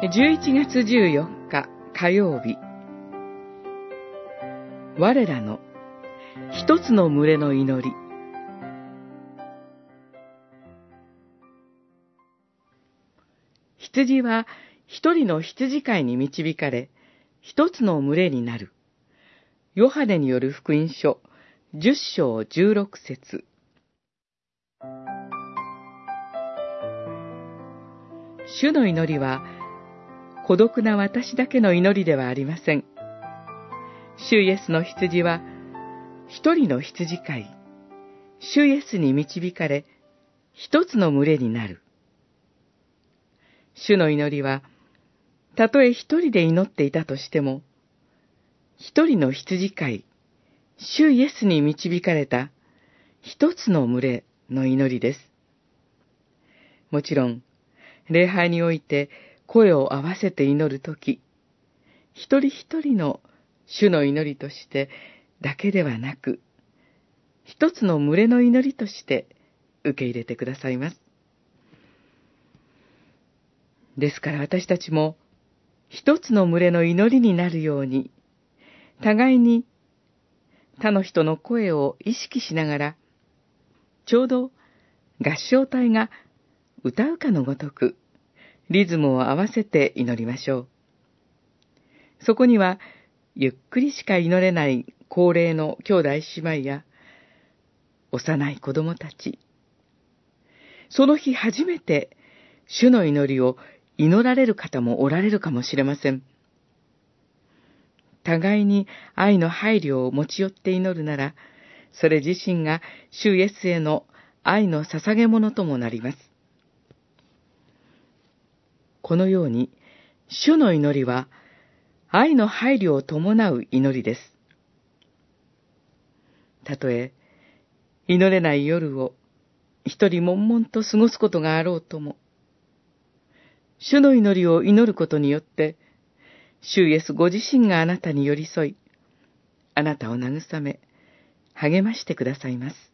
[0.00, 2.56] 11月14日火曜日。
[4.96, 5.58] 我らの
[6.52, 7.92] 一つの群れの祈り。
[13.76, 14.46] 羊は
[14.86, 16.90] 一人の羊飼いに導かれ、
[17.40, 18.70] 一つの群れになる。
[19.74, 21.18] ヨハネによる福音書、
[21.74, 23.44] 十章十六節。
[28.46, 29.57] 主の祈りは、
[30.48, 32.82] 孤独な私だけの祈りではありません。
[34.16, 35.42] 主イエスの羊は、
[36.26, 37.50] 一人の羊飼い、
[38.40, 39.84] 主イエスに導かれ、
[40.54, 41.82] 一つの群れになる。
[43.74, 44.62] 主の祈りは、
[45.54, 47.60] たとえ一人で祈っていたとしても、
[48.78, 50.04] 一人の羊飼い、
[50.78, 52.50] 主イエスに導かれた
[53.20, 55.20] 一つの群れの祈りです。
[56.90, 57.42] もちろん、
[58.08, 59.10] 礼拝において
[59.48, 61.20] 声を合わせて祈るとき、
[62.12, 63.20] 一人一人の
[63.66, 64.90] 主の祈りとして
[65.40, 66.40] だけではなく、
[67.44, 69.26] 一つの群れの祈りとして
[69.84, 71.00] 受け入れてくださいます。
[73.96, 75.16] ですから私たちも
[75.88, 78.10] 一つの群れの祈りになるように、
[79.02, 79.64] 互いに
[80.78, 82.96] 他の人の声を意識しながら、
[84.04, 84.50] ちょうど
[85.22, 86.10] 合唱隊が
[86.84, 87.96] 歌うかのごとく、
[88.70, 90.68] リズムを合わせて祈りましょう。
[92.20, 92.78] そこには、
[93.34, 96.84] ゆっくりしか祈れない高齢の兄弟姉妹や、
[98.10, 99.38] 幼い子供たち、
[100.90, 102.16] その日初めて
[102.66, 103.56] 主の祈りを
[103.98, 106.22] 祈られる方もおられるかもしれません。
[108.24, 111.34] 互いに愛の配慮を持ち寄って祈るなら、
[111.92, 114.04] それ自身が主イエスへの
[114.42, 116.27] 愛の捧げ物ともなります。
[119.08, 119.70] このように、
[120.28, 121.28] 主の祈りは、
[122.10, 124.20] 愛の配慮を伴う祈りです。
[126.62, 127.14] たとえ、
[128.06, 129.14] 祈れない夜を
[129.86, 132.18] 一人悶々と過ごすことがあろうとも、
[133.78, 135.78] 主の祈りを祈ることによって、
[136.60, 138.76] 主イエスご自身があなたに寄り添い、
[139.74, 140.80] あなたを慰め、
[141.54, 142.87] 励ましてくださいます。